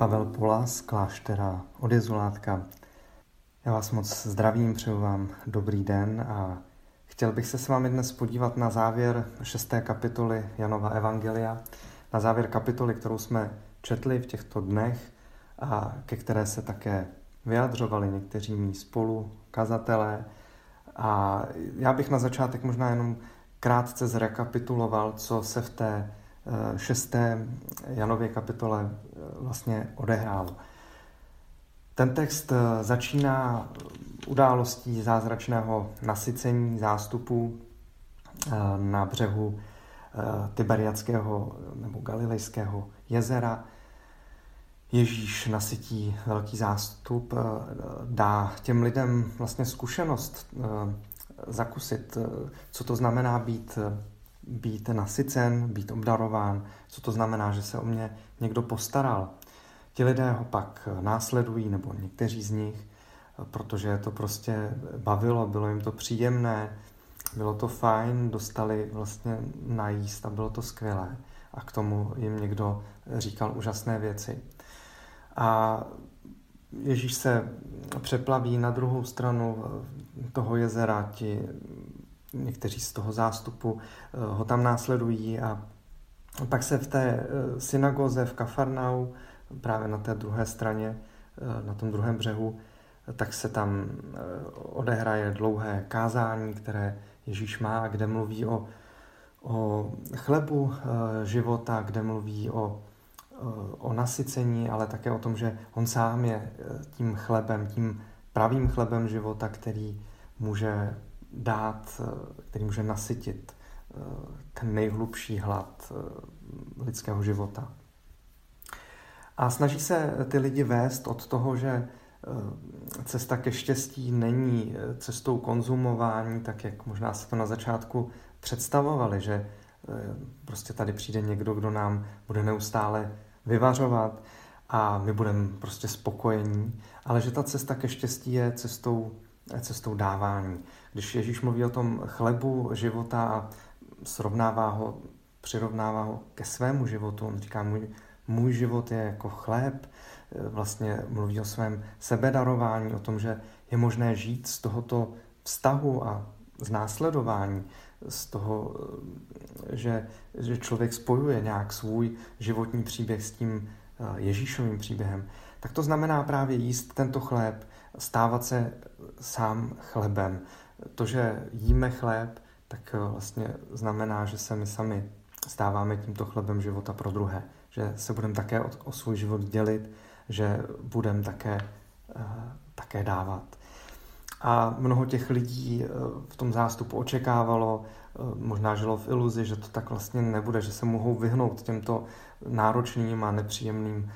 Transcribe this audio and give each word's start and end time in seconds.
Pavel 0.00 0.24
Pola 0.24 0.66
z 0.66 0.80
kláštera 0.80 1.60
od 1.80 1.92
Jezulátka. 1.92 2.62
Já 3.64 3.72
vás 3.72 3.90
moc 3.90 4.26
zdravím, 4.26 4.74
přeju 4.74 5.00
vám 5.00 5.28
dobrý 5.46 5.84
den 5.84 6.20
a 6.20 6.58
chtěl 7.06 7.32
bych 7.32 7.46
se 7.46 7.58
s 7.58 7.68
vámi 7.68 7.88
dnes 7.88 8.12
podívat 8.12 8.56
na 8.56 8.70
závěr 8.70 9.24
šesté 9.42 9.80
kapitoly 9.80 10.46
Janova 10.58 10.88
Evangelia, 10.88 11.58
na 12.12 12.20
závěr 12.20 12.48
kapitoly, 12.48 12.94
kterou 12.94 13.18
jsme 13.18 13.50
četli 13.82 14.18
v 14.18 14.26
těchto 14.26 14.60
dnech 14.60 15.12
a 15.58 15.92
ke 16.06 16.16
které 16.16 16.46
se 16.46 16.62
také 16.62 17.06
vyjadřovali 17.46 18.10
někteří 18.10 18.54
mý 18.56 18.74
spolu 18.74 19.32
kazatelé. 19.50 20.24
A 20.96 21.42
já 21.76 21.92
bych 21.92 22.10
na 22.10 22.18
začátek 22.18 22.64
možná 22.64 22.90
jenom 22.90 23.16
krátce 23.60 24.08
zrekapituloval, 24.08 25.12
co 25.12 25.42
se 25.42 25.62
v 25.62 25.70
té 25.70 26.10
šesté 26.76 27.46
Janově 27.86 28.28
kapitole 28.28 28.90
eh, 28.90 29.18
vlastně 29.40 29.92
odehrálo. 29.96 30.56
Ten 31.94 32.14
text 32.14 32.52
eh, 32.52 32.84
začíná 32.84 33.68
událostí 34.26 35.02
zázračného 35.02 35.90
nasycení 36.02 36.78
zástupů 36.78 37.58
na 38.76 39.04
břehu 39.04 39.60
Tiberiackého 40.54 41.56
nebo 41.74 42.00
Galilejského 42.00 42.88
jezera. 43.08 43.64
Ježíš 44.92 45.46
nasytí 45.46 46.16
velký 46.26 46.56
zástup, 46.56 47.34
dá 48.04 48.52
těm 48.62 48.82
lidem 48.82 49.32
vlastně 49.38 49.64
zkušenost 49.64 50.46
zakusit, 51.46 52.18
eh, 52.20 52.50
co 52.70 52.84
to 52.84 52.96
znamená 52.96 53.38
být, 53.38 53.78
eh, 53.78 54.04
být 54.46 54.88
nasycen, 54.88 55.68
být 55.68 55.90
obdarován, 55.90 56.64
co 56.88 57.00
to 57.00 57.12
znamená, 57.12 57.52
že 57.52 57.62
se 57.62 57.78
o 57.78 57.84
mě 57.84 58.16
někdo 58.40 58.62
postaral. 58.62 59.30
Ti 59.92 60.04
lidé 60.04 60.32
ho 60.32 60.44
pak 60.44 60.88
následují, 61.00 61.68
nebo 61.68 61.94
někteří 61.94 62.42
z 62.42 62.50
nich, 62.50 62.86
protože 63.50 63.88
je 63.88 63.98
to 63.98 64.10
prostě 64.10 64.74
bavilo, 64.96 65.46
bylo 65.46 65.68
jim 65.68 65.80
to 65.80 65.92
příjemné, 65.92 66.76
bylo 67.36 67.54
to 67.54 67.68
fajn, 67.68 68.30
dostali 68.30 68.90
vlastně 68.92 69.38
najíst 69.66 70.26
a 70.26 70.30
bylo 70.30 70.50
to 70.50 70.62
skvělé. 70.62 71.16
A 71.54 71.60
k 71.60 71.72
tomu 71.72 72.12
jim 72.16 72.40
někdo 72.40 72.84
říkal 73.18 73.52
úžasné 73.56 73.98
věci. 73.98 74.38
A 75.36 75.80
Ježíš 76.82 77.14
se 77.14 77.48
přeplaví 78.00 78.58
na 78.58 78.70
druhou 78.70 79.04
stranu 79.04 79.64
toho 80.32 80.56
jezera, 80.56 81.10
ti 81.12 81.48
někteří 82.32 82.80
z 82.80 82.92
toho 82.92 83.12
zástupu 83.12 83.78
eh, 83.78 84.18
ho 84.20 84.44
tam 84.44 84.62
následují 84.62 85.40
a 85.40 85.62
pak 86.48 86.62
se 86.62 86.78
v 86.78 86.86
té 86.86 87.02
eh, 87.02 87.60
synagoze 87.60 88.24
v 88.24 88.32
Kafarnau, 88.32 89.06
právě 89.60 89.88
na 89.88 89.98
té 89.98 90.14
druhé 90.14 90.46
straně, 90.46 90.98
eh, 91.38 91.66
na 91.66 91.74
tom 91.74 91.90
druhém 91.90 92.16
břehu, 92.16 92.58
tak 93.16 93.32
se 93.32 93.48
tam 93.48 93.90
odehraje 94.54 95.30
dlouhé 95.30 95.84
kázání, 95.88 96.54
které 96.54 96.98
Ježíš 97.26 97.58
má, 97.58 97.88
kde 97.88 98.06
mluví 98.06 98.46
o, 98.46 98.66
o 99.42 99.90
chlebu 100.16 100.74
života, 101.24 101.82
kde 101.82 102.02
mluví 102.02 102.50
o, 102.50 102.82
o 103.78 103.92
nasycení, 103.92 104.70
ale 104.70 104.86
také 104.86 105.10
o 105.10 105.18
tom, 105.18 105.36
že 105.36 105.58
on 105.74 105.86
sám 105.86 106.24
je 106.24 106.52
tím 106.90 107.16
chlebem, 107.16 107.66
tím 107.66 108.02
pravým 108.32 108.68
chlebem 108.68 109.08
života, 109.08 109.48
který 109.48 110.00
může 110.38 110.94
dát, 111.32 112.00
eh, 112.00 112.42
který 112.50 112.64
může 112.64 112.82
nasytit 112.82 113.52
eh, 113.52 113.96
ten 114.54 114.74
nejhlubší 114.74 115.38
hlad 115.38 115.92
eh, 115.92 116.84
lidského 116.84 117.22
života. 117.22 117.72
A 119.36 119.50
snaží 119.50 119.80
se 119.80 120.26
ty 120.28 120.38
lidi 120.38 120.64
vést 120.64 121.06
od 121.06 121.26
toho, 121.26 121.56
že 121.56 121.88
cesta 123.04 123.36
ke 123.36 123.52
štěstí 123.52 124.12
není 124.12 124.76
cestou 124.98 125.38
konzumování, 125.38 126.40
tak 126.40 126.64
jak 126.64 126.86
možná 126.86 127.12
se 127.12 127.28
to 127.28 127.36
na 127.36 127.46
začátku 127.46 128.10
představovali, 128.40 129.20
že 129.20 129.50
prostě 130.44 130.72
tady 130.72 130.92
přijde 130.92 131.20
někdo, 131.20 131.54
kdo 131.54 131.70
nám 131.70 132.06
bude 132.26 132.42
neustále 132.42 133.12
vyvařovat 133.46 134.22
a 134.68 134.98
my 134.98 135.12
budeme 135.12 135.48
prostě 135.58 135.88
spokojení, 135.88 136.80
ale 137.04 137.20
že 137.20 137.30
ta 137.30 137.42
cesta 137.42 137.74
ke 137.74 137.88
štěstí 137.88 138.32
je 138.32 138.52
cestou 138.52 139.12
cestou 139.60 139.94
dávání. 139.94 140.60
Když 140.92 141.14
Ježíš 141.14 141.40
mluví 141.40 141.64
o 141.64 141.70
tom 141.70 142.02
chlebu 142.06 142.70
života 142.72 143.22
a 143.22 143.50
srovnává 144.04 144.70
ho, 144.70 144.98
přirovnává 145.40 146.02
ho 146.02 146.20
ke 146.34 146.44
svému 146.44 146.86
životu, 146.86 147.26
on 147.26 147.38
říká, 147.38 147.62
můj, 147.62 147.88
můj 148.28 148.52
život 148.52 148.90
je 148.90 148.98
jako 148.98 149.28
chléb, 149.28 149.86
vlastně 150.32 151.02
mluví 151.08 151.40
o 151.40 151.44
svém 151.44 151.84
sebedarování, 151.98 152.94
o 152.94 152.98
tom, 152.98 153.18
že 153.18 153.40
je 153.70 153.76
možné 153.76 154.16
žít 154.16 154.46
z 154.46 154.58
tohoto 154.58 155.12
vztahu 155.42 156.06
a 156.06 156.26
z 156.58 156.70
následování, 156.70 157.64
z 158.08 158.26
toho, 158.26 158.76
že, 159.72 160.06
že 160.38 160.58
člověk 160.58 160.92
spojuje 160.92 161.40
nějak 161.40 161.72
svůj 161.72 162.10
životní 162.38 162.82
příběh 162.82 163.22
s 163.22 163.30
tím 163.30 163.68
eh, 164.00 164.04
Ježíšovým 164.16 164.78
příběhem, 164.78 165.28
tak 165.60 165.72
to 165.72 165.82
znamená 165.82 166.22
právě 166.22 166.56
jíst 166.56 166.94
tento 166.94 167.20
chléb, 167.20 167.66
stávat 167.98 168.44
se 168.44 168.72
sám 169.20 169.76
chlebem. 169.80 170.40
To, 170.94 171.06
že 171.06 171.48
jíme 171.52 171.90
chléb, 171.90 172.42
tak 172.68 172.94
eh, 172.94 172.98
vlastně 172.98 173.54
znamená, 173.72 174.24
že 174.24 174.38
se 174.38 174.56
my 174.56 174.66
sami 174.66 175.10
stáváme 175.48 175.96
tímto 175.96 176.24
chlebem 176.24 176.62
života 176.62 176.92
pro 176.92 177.10
druhé. 177.10 177.42
Že 177.70 177.92
se 177.96 178.12
budeme 178.12 178.34
také 178.34 178.60
o, 178.60 178.70
o 178.84 178.92
svůj 178.92 179.16
život 179.16 179.40
dělit, 179.40 179.90
že 180.28 180.60
budeme 180.82 181.22
také, 181.22 181.58
uh, 182.16 182.22
také 182.74 183.02
dávat. 183.02 183.42
A 184.40 184.74
mnoho 184.78 185.06
těch 185.06 185.30
lidí 185.30 185.84
uh, 185.84 185.90
v 186.28 186.36
tom 186.36 186.52
zástupu 186.52 186.96
očekávalo, 186.96 187.84
možná 188.34 188.74
žilo 188.74 188.96
v 188.96 189.08
iluzi, 189.08 189.44
že 189.44 189.56
to 189.56 189.68
tak 189.68 189.90
vlastně 189.90 190.22
nebude, 190.22 190.60
že 190.60 190.72
se 190.72 190.86
mohou 190.86 191.14
vyhnout 191.14 191.62
těmto 191.62 192.04
náročným 192.48 193.24
a 193.24 193.30
nepříjemným 193.30 194.12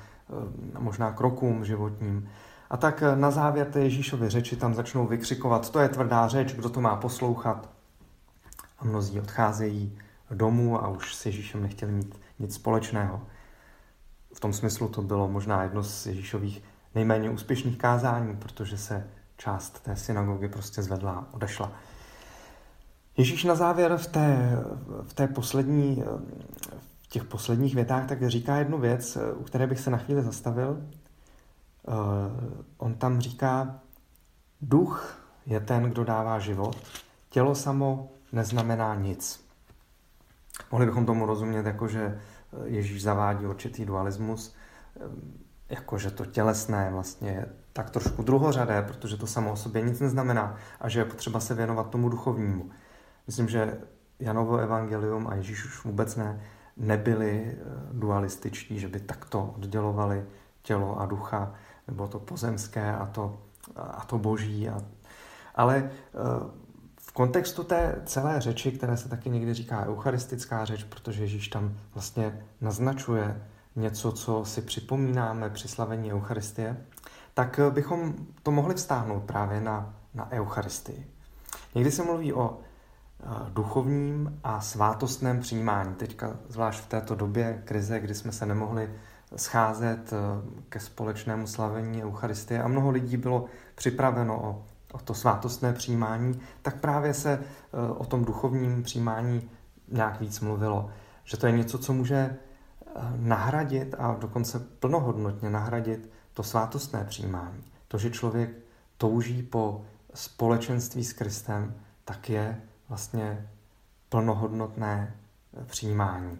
možná 0.79 1.11
krokům 1.11 1.65
životním. 1.65 2.29
A 2.69 2.77
tak 2.77 3.03
eh, 3.03 3.15
na 3.15 3.31
závěr 3.31 3.71
té 3.71 3.79
Ježíšovy 3.79 4.29
řeči 4.29 4.55
tam 4.55 4.73
začnou 4.73 5.07
vykřikovat, 5.07 5.69
to 5.69 5.79
je 5.79 5.89
tvrdá 5.89 6.27
řeč, 6.27 6.53
kdo 6.53 6.69
to 6.69 6.81
má 6.81 6.95
poslouchat. 6.95 7.69
A 8.79 8.85
mnozí 8.85 9.19
odcházejí 9.19 9.97
domů 10.31 10.83
a 10.83 10.87
už 10.87 11.15
s 11.15 11.25
Ježíšem 11.25 11.61
nechtěli 11.61 11.91
mít 11.91 12.21
nic 12.39 12.55
společného. 12.55 13.21
V 14.33 14.39
tom 14.39 14.53
smyslu 14.53 14.87
to 14.87 15.01
bylo 15.01 15.27
možná 15.27 15.63
jedno 15.63 15.83
z 15.83 16.05
Ježíšových 16.05 16.63
nejméně 16.95 17.29
úspěšných 17.29 17.77
kázání, 17.77 18.37
protože 18.37 18.77
se 18.77 19.07
část 19.37 19.79
té 19.83 19.95
synagogy 19.95 20.47
prostě 20.47 20.81
zvedla 20.81 21.11
a 21.11 21.33
odešla. 21.33 21.71
Ježíš 23.17 23.43
na 23.43 23.55
závěr 23.55 23.97
v 23.97 24.07
té, 24.07 24.57
v 25.01 25.13
té 25.13 25.27
poslední, 25.27 26.03
v 26.77 26.94
těch 27.15 27.23
posledních 27.23 27.75
větách 27.75 28.07
tak 28.07 28.29
říká 28.29 28.55
jednu 28.55 28.79
věc, 28.79 29.17
u 29.35 29.43
které 29.43 29.67
bych 29.67 29.79
se 29.79 29.89
na 29.89 29.97
chvíli 29.97 30.23
zastavil. 30.23 30.81
Eh, 31.87 31.91
on 32.77 32.93
tam 32.93 33.19
říká, 33.19 33.79
duch 34.61 35.19
je 35.45 35.59
ten, 35.59 35.83
kdo 35.83 36.03
dává 36.03 36.39
život, 36.39 36.75
tělo 37.29 37.55
samo 37.55 38.11
neznamená 38.31 38.95
nic. 38.95 39.45
Mohli 40.71 40.85
bychom 40.85 41.05
tomu 41.05 41.25
rozumět 41.25 41.65
jako, 41.65 41.87
že 41.87 42.19
Ježíš 42.63 43.03
zavádí 43.03 43.45
určitý 43.45 43.85
dualismus, 43.85 44.55
eh, 44.95 44.99
jako 45.69 45.97
že 45.97 46.11
to 46.11 46.25
tělesné 46.25 46.89
vlastně 46.91 47.29
je 47.29 47.45
tak 47.73 47.89
trošku 47.89 48.23
druhořadé, 48.23 48.81
protože 48.81 49.17
to 49.17 49.27
samo 49.27 49.51
o 49.51 49.55
sobě 49.55 49.81
nic 49.81 49.99
neznamená 49.99 50.55
a 50.79 50.89
že 50.89 50.99
je 50.99 51.05
potřeba 51.05 51.39
se 51.39 51.53
věnovat 51.55 51.89
tomu 51.89 52.09
duchovnímu. 52.09 52.69
Myslím, 53.27 53.47
že 53.47 53.77
Janovo 54.19 54.57
evangelium 54.57 55.27
a 55.27 55.35
Ježíš 55.35 55.65
už 55.65 55.83
vůbec 55.83 56.15
ne, 56.15 56.41
nebyli 56.77 57.45
eh, 57.47 57.55
dualističtí, 57.91 58.79
že 58.79 58.87
by 58.87 58.99
takto 58.99 59.53
oddělovali 59.57 60.25
tělo 60.61 60.99
a 60.99 61.05
ducha 61.05 61.53
nebo 61.87 62.07
to 62.07 62.19
pozemské 62.19 62.95
a 62.95 63.05
to, 63.05 63.39
a 63.75 64.05
to 64.05 64.17
boží. 64.17 64.69
A, 64.69 64.81
ale 65.55 65.77
eh, 65.77 66.11
v 66.97 67.11
kontextu 67.11 67.63
té 67.63 68.01
celé 68.05 68.41
řeči, 68.41 68.71
které 68.71 68.97
se 68.97 69.09
taky 69.09 69.29
někdy 69.29 69.53
říká 69.53 69.85
eucharistická 69.85 70.65
řeč, 70.65 70.83
protože 70.83 71.23
Ježíš 71.23 71.47
tam 71.47 71.77
vlastně 71.93 72.45
naznačuje 72.61 73.41
něco, 73.75 74.11
co 74.11 74.45
si 74.45 74.61
připomínáme 74.61 75.49
při 75.49 75.67
slavení 75.67 76.13
Eucharistie, 76.13 76.77
tak 77.33 77.59
eh, 77.59 77.71
bychom 77.71 78.13
to 78.43 78.51
mohli 78.51 78.75
vztáhnout 78.75 79.23
právě 79.23 79.61
na, 79.61 79.93
na 80.13 80.31
Eucharistii. 80.31 81.07
Někdy 81.75 81.91
se 81.91 82.03
mluví 82.03 82.33
o 82.33 82.59
duchovním 83.49 84.39
a 84.43 84.61
svátostném 84.61 85.39
přijímání. 85.39 85.95
Teďka, 85.95 86.37
zvlášť 86.49 86.83
v 86.83 86.87
této 86.87 87.15
době 87.15 87.61
krize, 87.65 87.99
kdy 87.99 88.15
jsme 88.15 88.31
se 88.31 88.45
nemohli 88.45 88.89
scházet 89.35 90.13
eh, 90.13 90.17
ke 90.69 90.79
společnému 90.79 91.47
slavení 91.47 92.03
Eucharistie 92.03 92.63
a 92.63 92.67
mnoho 92.67 92.89
lidí 92.89 93.17
bylo 93.17 93.45
připraveno 93.75 94.41
o, 94.43 94.65
o 94.91 94.99
to 94.99 95.13
svátostné 95.13 95.73
přijímání, 95.73 96.39
tak 96.61 96.79
právě 96.79 97.13
se 97.13 97.31
eh, 97.33 97.91
o 97.97 98.05
tom 98.05 98.25
duchovním 98.25 98.83
přijímání 98.83 99.49
nějak 99.87 100.19
víc 100.19 100.39
mluvilo. 100.39 100.89
Že 101.23 101.37
to 101.37 101.45
je 101.47 101.51
něco, 101.51 101.77
co 101.77 101.93
může 101.93 102.15
eh, 102.15 102.37
nahradit 103.15 103.95
a 103.97 104.17
dokonce 104.19 104.59
plnohodnotně 104.59 105.49
nahradit 105.49 106.09
to 106.33 106.43
svátostné 106.43 107.03
přijímání. 107.03 107.63
To, 107.87 107.97
že 107.97 108.11
člověk 108.11 108.49
touží 108.97 109.43
po 109.43 109.85
společenství 110.13 111.03
s 111.03 111.13
Kristem, 111.13 111.75
tak 112.05 112.29
je 112.29 112.61
vlastně 112.89 113.49
plnohodnotné 114.09 115.15
přijímání. 115.65 116.39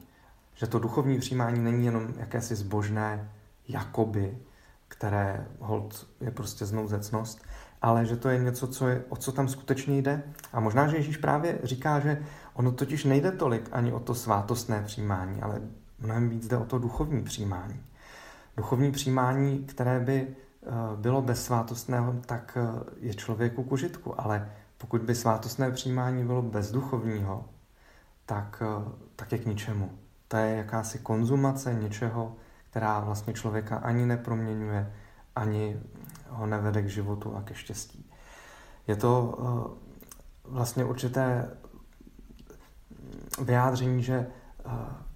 Že 0.56 0.68
to 0.68 0.80
duchovní 0.80 1.19
přijímání 1.19 1.59
není 1.59 1.86
jenom 1.86 2.13
jakési 2.18 2.56
zbožné 2.56 3.30
jakoby, 3.68 4.38
které 4.88 5.47
hold 5.59 6.07
je 6.21 6.31
prostě 6.31 6.65
znouzecnost, 6.65 7.45
ale 7.81 8.06
že 8.06 8.15
to 8.15 8.30
je 8.30 8.39
něco, 8.39 8.68
co 8.68 8.88
je, 8.88 9.03
o 9.09 9.15
co 9.15 9.31
tam 9.31 9.47
skutečně 9.47 9.97
jde. 9.97 10.24
A 10.53 10.59
možná, 10.59 10.88
že 10.88 10.97
Ježíš 10.97 11.18
právě 11.18 11.59
říká, 11.63 12.00
že 12.00 12.24
ono 12.53 12.71
totiž 12.71 13.03
nejde 13.03 13.31
tolik 13.31 13.69
ani 13.71 13.94
o 13.94 14.00
to 14.00 14.15
svátostné 14.15 14.81
přijímání, 14.81 15.42
ale 15.42 15.62
mnohem 16.00 16.30
víc 16.30 16.47
jde 16.47 16.57
o 16.57 16.65
to 16.65 16.80
duchovní 16.80 17.24
přijímání. 17.24 17.83
Duchovní 18.57 18.92
přijímání, 18.92 19.63
které 19.63 20.00
by 20.00 20.27
eh, 20.27 20.68
bylo 20.95 21.21
bez 21.21 21.45
svátostného, 21.45 22.15
tak 22.25 22.57
eh, 22.62 22.83
je 23.00 23.13
člověku 23.13 23.63
k 23.63 23.71
užitku, 23.71 24.21
ale 24.21 24.51
pokud 24.77 25.01
by 25.01 25.16
svátostné 25.16 25.72
přijímání 25.72 26.25
bylo 26.25 26.42
bez 26.42 26.72
duchovního, 26.72 27.45
tak, 28.25 28.63
eh, 28.66 28.92
tak 29.16 29.31
je 29.31 29.38
k 29.38 29.45
ničemu. 29.45 29.92
To 30.27 30.38
je 30.38 30.56
jakási 30.56 31.00
konzumace 31.00 31.74
něčeho, 31.74 32.36
která 32.69 33.00
vlastně 33.00 33.33
člověka 33.33 33.77
ani 33.77 34.06
neproměňuje, 34.06 34.94
ani 35.36 35.80
ho 36.30 36.45
nevede 36.45 36.81
k 36.81 36.89
životu 36.89 37.36
a 37.36 37.42
ke 37.42 37.54
štěstí. 37.54 38.12
Je 38.88 38.95
to 38.95 39.38
vlastně 40.44 40.86
určité 40.86 41.50
vyjádření, 43.42 44.04
že 44.04 44.28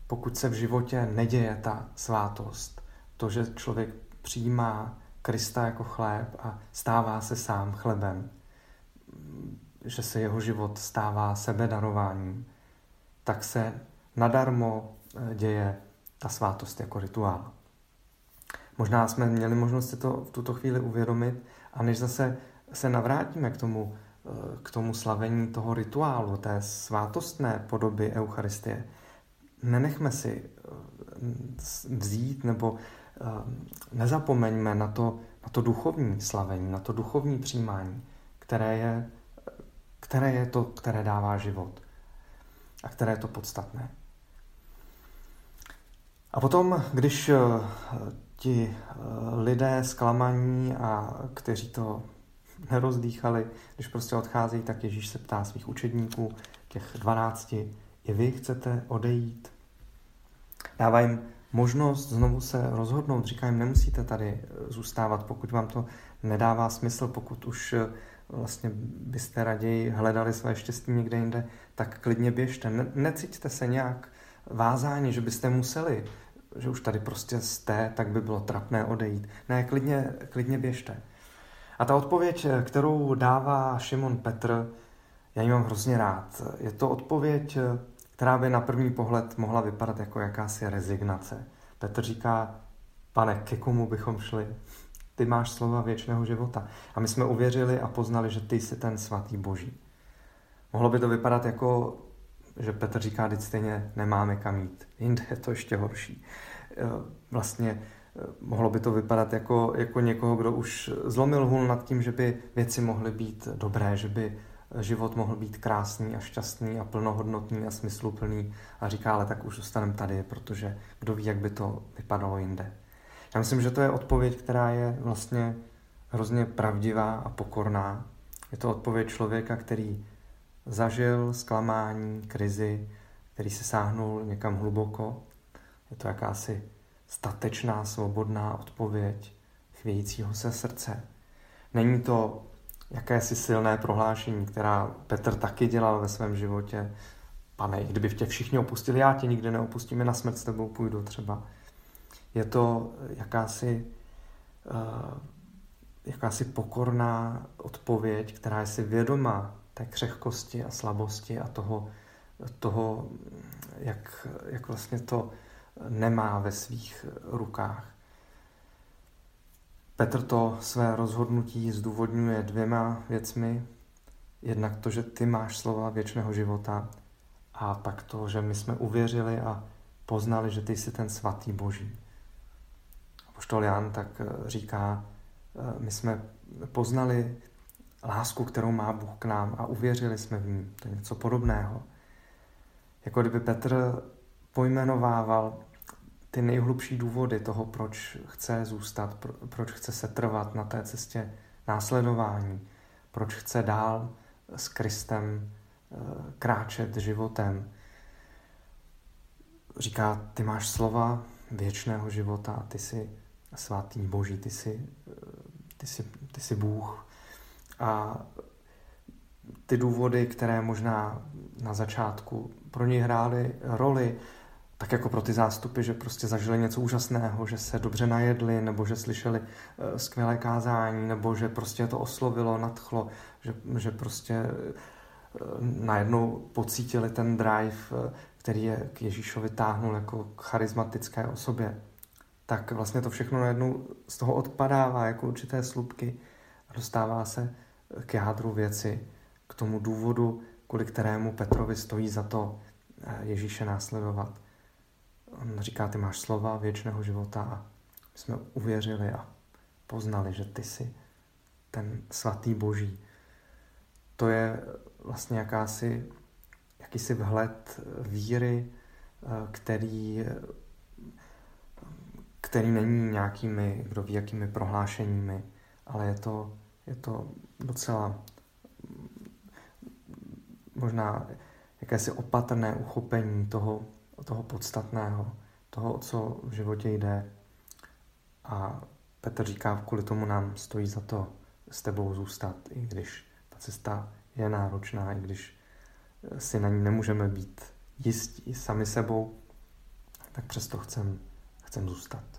pokud 0.08 0.38
se 0.38 0.50
v 0.50 0.54
životě 0.54 1.06
neděje 1.06 1.60
ta 1.64 1.90
svátost, 1.96 2.82
to, 3.18 3.30
že 3.30 3.54
člověk 3.56 3.90
přijímá 4.22 4.98
Krista 5.22 5.66
jako 5.66 5.84
chléb 5.84 6.36
a 6.40 6.60
stává 6.72 7.22
se 7.22 7.36
sám 7.36 7.74
chlebem, 7.74 8.30
že 9.86 10.04
se 10.04 10.20
jeho 10.20 10.40
život 10.40 10.78
stává 10.78 11.36
sebedarováním, 11.36 12.46
tak 13.24 13.44
se 13.44 13.74
nadarmo 14.16 14.96
eh, 15.16 15.36
děje 15.36 15.78
ta 16.20 16.30
svátost 16.30 16.80
jako 16.80 17.00
rituál. 17.00 17.52
Možná 18.78 19.08
jsme 19.08 19.26
měli 19.26 19.56
možnost 19.56 19.90
si 19.90 19.98
to 19.98 20.12
v 20.12 20.32
tuto 20.32 20.54
chvíli 20.54 20.80
uvědomit 20.80 21.44
a 21.74 21.84
než 21.84 22.00
zase 22.00 22.38
se 22.74 22.90
navrátíme 22.90 23.50
k 23.50 23.58
tomu, 23.58 23.96
eh, 24.26 24.30
k 24.64 24.72
tomu 24.72 24.94
slavení 24.94 25.48
toho 25.48 25.74
rituálu, 25.74 26.38
té 26.38 26.62
svátostné 26.62 27.66
podoby 27.70 28.12
Eucharistie, 28.12 28.84
nenechme 29.64 30.12
si 30.12 30.44
eh, 30.44 30.72
vzít 31.98 32.44
nebo 32.44 32.76
nezapomeňme 33.92 34.76
na 34.76 34.88
to, 34.88 35.20
na 35.44 35.50
to 35.50 35.62
duchovní 35.62 36.22
slavení, 36.22 36.72
na 36.72 36.80
to 36.80 36.94
duchovní 36.94 37.38
přijímání, 37.38 38.04
které 38.50 38.78
je, 38.78 39.10
které 40.00 40.32
je 40.32 40.46
to, 40.46 40.64
které 40.64 41.04
dává 41.04 41.38
život 41.38 41.82
a 42.84 42.90
které 42.90 43.12
je 43.12 43.18
to 43.18 43.28
podstatné. 43.28 43.90
A 46.32 46.40
potom, 46.40 46.84
když 46.94 47.30
eh, 47.30 47.38
ti 48.36 48.78
lidé 49.38 49.84
zklamaní 49.84 50.76
a 50.76 51.20
kteří 51.34 51.70
to 51.70 52.04
nerozdýchali, 52.72 53.48
když 53.76 53.88
prostě 53.88 54.16
odcházejí, 54.16 54.64
tak 54.64 54.84
Ježíš 54.84 55.08
se 55.08 55.20
ptá 55.20 55.44
svých 55.44 55.70
učedníků, 55.70 56.36
těch 56.68 56.84
dvanácti, 57.00 57.76
i 58.04 58.14
vy 58.14 58.32
chcete 58.32 58.86
odejít. 58.88 59.52
Dává 60.80 61.02
jim 61.02 61.22
možnost 61.54 62.10
znovu 62.10 62.42
se 62.42 62.70
rozhodnout. 62.70 63.26
Říká 63.26 63.48
jim, 63.48 63.60
nemusíte 63.60 64.04
tady 64.04 64.28
eh, 64.28 64.48
zůstávat, 64.68 65.26
pokud 65.26 65.52
vám 65.52 65.68
to 65.68 65.86
nedává 66.24 66.70
smysl, 66.70 67.08
pokud 67.08 67.46
už 67.46 67.74
eh, 67.74 67.90
vlastně 68.30 68.72
byste 69.00 69.44
raději 69.44 69.90
hledali 69.90 70.34
své 70.34 70.56
štěstí 70.56 70.92
někde 70.92 71.18
jinde, 71.18 71.48
tak 71.76 72.00
klidně 72.00 72.32
běžte. 72.32 72.70
Ne, 72.70 72.86
necítíte 72.96 73.50
se 73.50 73.68
nějak 73.68 74.10
vázáni, 74.46 75.14
že 75.14 75.22
byste 75.22 75.50
museli, 75.50 76.06
že 76.56 76.70
už 76.70 76.82
tady 76.82 77.00
prostě 77.00 77.42
jste, 77.42 77.94
tak 77.96 78.08
by 78.08 78.22
bylo 78.22 78.40
trapné 78.40 78.86
odejít. 78.86 79.28
Ne, 79.50 79.64
klidně, 79.64 80.14
klidně 80.30 80.58
běžte. 80.58 80.98
A 81.80 81.86
ta 81.86 81.96
odpověď, 81.96 82.48
kterou 82.64 83.16
dává 83.16 83.80
Šimon 83.80 84.18
Petr, 84.18 84.70
já 85.36 85.44
ji 85.44 85.50
mám 85.50 85.64
hrozně 85.64 85.98
rád. 85.98 86.42
Je 86.60 86.72
to 86.72 86.90
odpověď, 86.90 87.58
která 88.16 88.38
by 88.38 88.50
na 88.50 88.62
první 88.62 88.92
pohled 88.92 89.38
mohla 89.38 89.62
vypadat 89.62 90.00
jako 90.00 90.20
jakási 90.20 90.70
rezignace. 90.70 91.46
Petr 91.80 92.02
říká, 92.02 92.56
pane, 93.14 93.42
ke 93.44 93.58
komu 93.58 93.88
bychom 93.88 94.20
šli? 94.20 94.48
Ty 95.20 95.26
máš 95.26 95.52
slova 95.52 95.82
věčného 95.82 96.26
života. 96.26 96.68
A 96.96 97.00
my 97.00 97.08
jsme 97.08 97.26
uvěřili 97.26 97.80
a 97.80 97.88
poznali, 97.88 98.30
že 98.30 98.42
ty 98.42 98.60
jsi 98.60 98.76
ten 98.76 98.98
svatý 98.98 99.38
boží. 99.38 99.78
Mohlo 100.74 100.90
by 100.90 101.00
to 101.00 101.10
vypadat 101.10 101.46
jako, 101.46 101.98
že 102.60 102.74
Petr 102.74 103.00
říká, 103.00 103.30
že 103.30 103.38
stejně 103.38 103.92
nemáme 103.96 104.36
kam 104.36 104.62
jít. 104.62 104.88
Jinde 105.00 105.24
je 105.30 105.36
to 105.36 105.52
ještě 105.52 105.76
horší. 105.76 106.24
E, 106.72 106.84
vlastně 107.32 107.70
e, 107.70 107.80
mohlo 108.42 108.70
by 108.70 108.80
to 108.80 108.92
vypadat 108.92 109.34
jako, 109.34 109.74
jako 109.78 110.00
někoho, 110.00 110.36
kdo 110.36 110.52
už 110.52 110.92
zlomil 111.06 111.46
hůl 111.46 111.68
nad 111.68 111.84
tím, 111.84 112.02
že 112.02 112.12
by 112.12 112.38
věci 112.56 112.82
mohly 112.82 113.12
být 113.12 113.48
dobré, 113.48 113.98
že 113.98 114.08
by 114.08 114.40
život 114.80 115.16
mohl 115.16 115.36
být 115.36 115.58
krásný 115.58 116.16
a 116.16 116.20
šťastný 116.20 116.80
a 116.80 116.84
plnohodnotný 116.84 117.68
a 117.68 117.72
smysluplný 117.72 118.54
a 118.82 118.90
říká, 118.90 119.14
ale 119.14 119.26
tak 119.26 119.46
už 119.46 119.56
zůstaneme 119.56 119.94
tady, 119.94 120.24
protože 120.24 120.78
kdo 121.00 121.16
ví, 121.16 121.26
jak 121.26 121.38
by 121.38 121.50
to 121.50 121.84
vypadalo 121.98 122.38
jinde. 122.38 122.74
Já 123.36 123.40
myslím, 123.40 123.62
že 123.62 123.72
to 123.72 123.82
je 123.82 123.90
odpověď, 123.90 124.36
která 124.36 124.70
je 124.70 124.98
vlastně 125.02 125.56
hrozně 126.10 126.46
pravdivá 126.46 127.16
a 127.16 127.30
pokorná. 127.30 128.06
Je 128.52 128.58
to 128.58 128.70
odpověď 128.70 129.08
člověka, 129.08 129.56
který 129.56 130.06
zažil 130.66 131.34
zklamání, 131.34 132.22
krizi, 132.22 132.90
který 133.34 133.50
se 133.50 133.64
sáhnul 133.64 134.26
někam 134.26 134.58
hluboko. 134.58 135.24
Je 135.92 135.98
to 135.98 136.08
jakási 136.08 136.64
statečná, 137.08 137.86
svobodná 137.86 138.60
odpověď 138.60 139.34
chvějícího 139.82 140.34
se 140.34 140.52
srdce. 140.52 141.04
Není 141.74 142.02
to 142.02 142.46
jakési 142.92 143.36
silné 143.36 143.78
prohlášení, 143.78 144.46
která 144.46 144.92
Petr 145.08 145.36
taky 145.36 145.68
dělal 145.68 146.00
ve 146.00 146.10
svém 146.10 146.36
životě. 146.36 146.92
Pane, 147.56 147.84
kdyby 147.84 148.10
tě 148.10 148.26
všichni 148.26 148.60
opustili, 148.60 149.00
já 149.00 149.14
tě 149.14 149.28
nikdy 149.28 149.52
neopustím, 149.52 150.06
na 150.06 150.14
smrt 150.14 150.38
s 150.38 150.44
tebou 150.44 150.68
půjdu 150.68 151.04
třeba. 151.04 151.44
Je 152.34 152.46
to 152.46 152.94
jakási, 153.10 153.86
uh, 154.72 155.18
jakási 156.06 156.46
pokorná 156.46 157.46
odpověď, 157.58 158.36
která 158.36 158.60
je 158.60 158.68
si 158.68 158.84
vědoma 158.84 159.56
té 159.74 159.86
křehkosti 159.86 160.64
a 160.64 160.72
slabosti 160.72 161.40
a 161.40 161.48
toho, 161.48 161.90
toho 162.60 163.10
jak, 163.78 164.28
jak 164.46 164.68
vlastně 164.68 165.00
to 165.00 165.30
nemá 165.90 166.40
ve 166.40 166.52
svých 166.52 167.06
rukách. 167.24 167.86
Petr 169.96 170.22
to 170.22 170.58
své 170.62 170.96
rozhodnutí 170.96 171.72
zdůvodňuje 171.72 172.44
dvěma 172.44 173.04
věcmi. 173.10 173.68
Jednak 174.42 174.76
to, 174.76 174.90
že 174.90 175.04
ty 175.04 175.26
máš 175.26 175.58
slova 175.58 175.90
věčného 175.90 176.34
života 176.34 176.90
a 177.54 177.74
pak 177.74 178.04
to, 178.04 178.28
že 178.28 178.42
my 178.42 178.56
jsme 178.56 178.76
uvěřili 178.76 179.40
a 179.40 179.64
poznali, 180.06 180.52
že 180.52 180.62
ty 180.62 180.78
jsi 180.78 180.92
ten 180.92 181.10
svatý 181.10 181.52
boží. 181.52 182.00
Poštol 183.40 183.64
Jan 183.64 183.92
tak 183.92 184.08
eh, 184.22 184.26
říká, 184.46 185.06
eh, 185.56 185.74
my 185.80 185.92
jsme 185.92 186.22
poznali 186.72 187.38
lásku, 188.04 188.46
kterou 188.46 188.72
má 188.72 188.94
Bůh 188.94 189.10
k 189.20 189.26
nám 189.26 189.56
a 189.58 189.66
uvěřili 189.66 190.18
jsme 190.18 190.38
v 190.38 190.48
ní. 190.48 190.74
To 190.82 190.88
je 190.88 190.96
něco 190.96 191.16
podobného. 191.16 191.84
Jako 193.06 193.22
kdyby 193.22 193.40
Petr 193.40 194.02
pojmenovával 194.54 195.58
ty 196.32 196.42
nejhlubší 196.42 196.98
důvody 196.98 197.40
toho, 197.40 197.66
proč 197.66 198.18
chce 198.26 198.66
zůstat, 198.66 199.16
pro, 199.16 199.34
proč 199.34 199.72
chce 199.72 199.92
se 199.92 200.08
trvat 200.08 200.56
na 200.56 200.64
té 200.64 200.84
cestě 200.84 201.34
následování, 201.68 202.68
proč 203.12 203.36
chce 203.36 203.64
dál 203.64 204.10
s 204.56 204.68
Kristem 204.68 205.52
eh, 205.92 205.96
kráčet 206.40 206.98
životem. 206.98 207.72
Říká, 209.78 210.30
ty 210.34 210.44
máš 210.44 210.68
slova 210.68 211.24
věčného 211.52 212.10
života, 212.10 212.66
ty 212.68 212.80
jsi 212.80 213.19
svatý 213.56 214.02
Boží, 214.02 214.38
ty 214.38 214.50
jsi, 214.50 214.90
ty 215.78 215.88
jsi, 215.88 216.04
ty 216.32 216.42
jsi 216.42 216.56
Bůh. 216.56 217.06
A 217.80 218.22
ty 219.66 219.78
důvody, 219.78 220.28
které 220.28 220.62
možná 220.62 221.22
na 221.62 221.74
začátku 221.74 222.52
pro 222.72 222.86
něj 222.86 223.00
hrály 223.00 223.56
roli, 223.62 224.18
tak 224.78 224.92
jako 224.92 225.10
pro 225.10 225.22
ty 225.22 225.34
zástupy, 225.34 225.84
že 225.84 225.94
prostě 225.94 226.28
zažili 226.28 226.58
něco 226.58 226.82
úžasného, 226.82 227.46
že 227.46 227.58
se 227.58 227.80
dobře 227.80 228.08
najedli, 228.08 228.62
nebo 228.62 228.86
že 228.86 228.96
slyšeli 228.96 229.42
eh, 229.42 230.00
skvělé 230.00 230.38
kázání, 230.38 231.08
nebo 231.08 231.36
že 231.36 231.50
prostě 231.50 231.88
to 231.88 232.00
oslovilo, 232.00 232.58
nadchlo, 232.58 233.08
že, 233.42 233.54
že 233.78 233.92
prostě 233.92 234.34
eh, 234.34 234.74
najednou 235.60 236.50
pocítili 236.54 237.10
ten 237.10 237.38
drive, 237.38 237.76
eh, 237.92 238.14
který 238.38 238.64
je 238.64 238.90
k 238.94 239.02
Ježíšovi 239.02 239.50
táhnul 239.50 239.96
jako 239.96 240.24
k 240.24 240.42
charismatické 240.42 241.28
osobě, 241.28 241.82
tak 242.50 242.72
vlastně 242.72 243.02
to 243.02 243.10
všechno 243.10 243.40
najednou 243.40 243.88
z 244.08 244.18
toho 244.18 244.34
odpadává 244.34 245.06
jako 245.06 245.28
určité 245.28 245.64
slupky 245.64 246.20
a 246.70 246.74
dostává 246.74 247.26
se 247.26 247.56
k 248.06 248.14
jádru 248.14 248.52
věci, 248.52 249.08
k 249.48 249.54
tomu 249.54 249.80
důvodu, 249.80 250.42
kvůli 250.68 250.86
kterému 250.86 251.32
Petrovi 251.32 251.76
stojí 251.76 252.10
za 252.10 252.24
to 252.24 252.60
eh, 253.02 253.20
Ježíše 253.24 253.66
následovat. 253.66 254.42
On 255.32 255.60
říká, 255.60 255.88
ty 255.88 255.98
máš 255.98 256.20
slova 256.20 256.58
věčného 256.58 257.04
života 257.04 257.42
a 257.42 257.56
my 258.14 258.20
jsme 258.20 258.38
uvěřili 258.54 259.10
a 259.10 259.28
poznali, 259.88 260.34
že 260.34 260.46
ty 260.46 260.64
jsi 260.64 260.94
ten 261.72 262.02
svatý 262.12 262.54
boží. 262.54 263.00
To 264.16 264.28
je 264.28 264.64
vlastně 265.04 265.38
jakási, 265.38 266.10
jakýsi 266.80 267.14
vhled 267.14 267.80
víry, 268.02 268.72
eh, 269.24 269.28
který, 269.52 270.26
který 272.50 272.72
není 272.72 273.12
nějakými, 273.12 273.86
kdo 273.90 274.04
ví, 274.04 274.14
jakými 274.14 274.48
prohlášeními, 274.48 275.44
ale 275.88 276.06
je 276.06 276.14
to, 276.14 276.58
je 276.88 276.96
to 276.96 277.32
docela 277.60 278.24
možná 280.76 281.28
jakési 281.82 282.12
opatrné 282.12 282.76
uchopení 282.76 283.48
toho, 283.48 283.86
toho 284.26 284.44
podstatného, 284.44 285.32
toho, 285.70 285.94
o 285.94 285.98
co 285.98 286.40
v 286.44 286.52
životě 286.52 286.90
jde. 286.90 287.32
A 288.46 288.82
Petr 289.22 289.44
říká, 289.44 289.84
kvůli 289.88 290.04
tomu 290.04 290.26
nám 290.26 290.58
stojí 290.58 290.88
za 290.88 291.02
to 291.02 291.34
s 291.72 291.82
tebou 291.82 292.14
zůstat, 292.14 292.56
i 292.70 292.82
když 292.82 293.26
ta 293.50 293.58
cesta 293.60 294.14
je 294.36 294.50
náročná, 294.50 295.14
i 295.14 295.22
když 295.22 295.58
si 296.38 296.60
na 296.60 296.70
ní 296.70 296.84
nemůžeme 296.84 297.28
být 297.28 297.62
jistí 298.00 298.54
sami 298.54 298.86
sebou, 298.86 299.40
tak 300.32 300.46
přesto 300.46 300.78
chcem, 300.78 301.20
chcem 301.64 301.90
zůstat. 301.90 302.39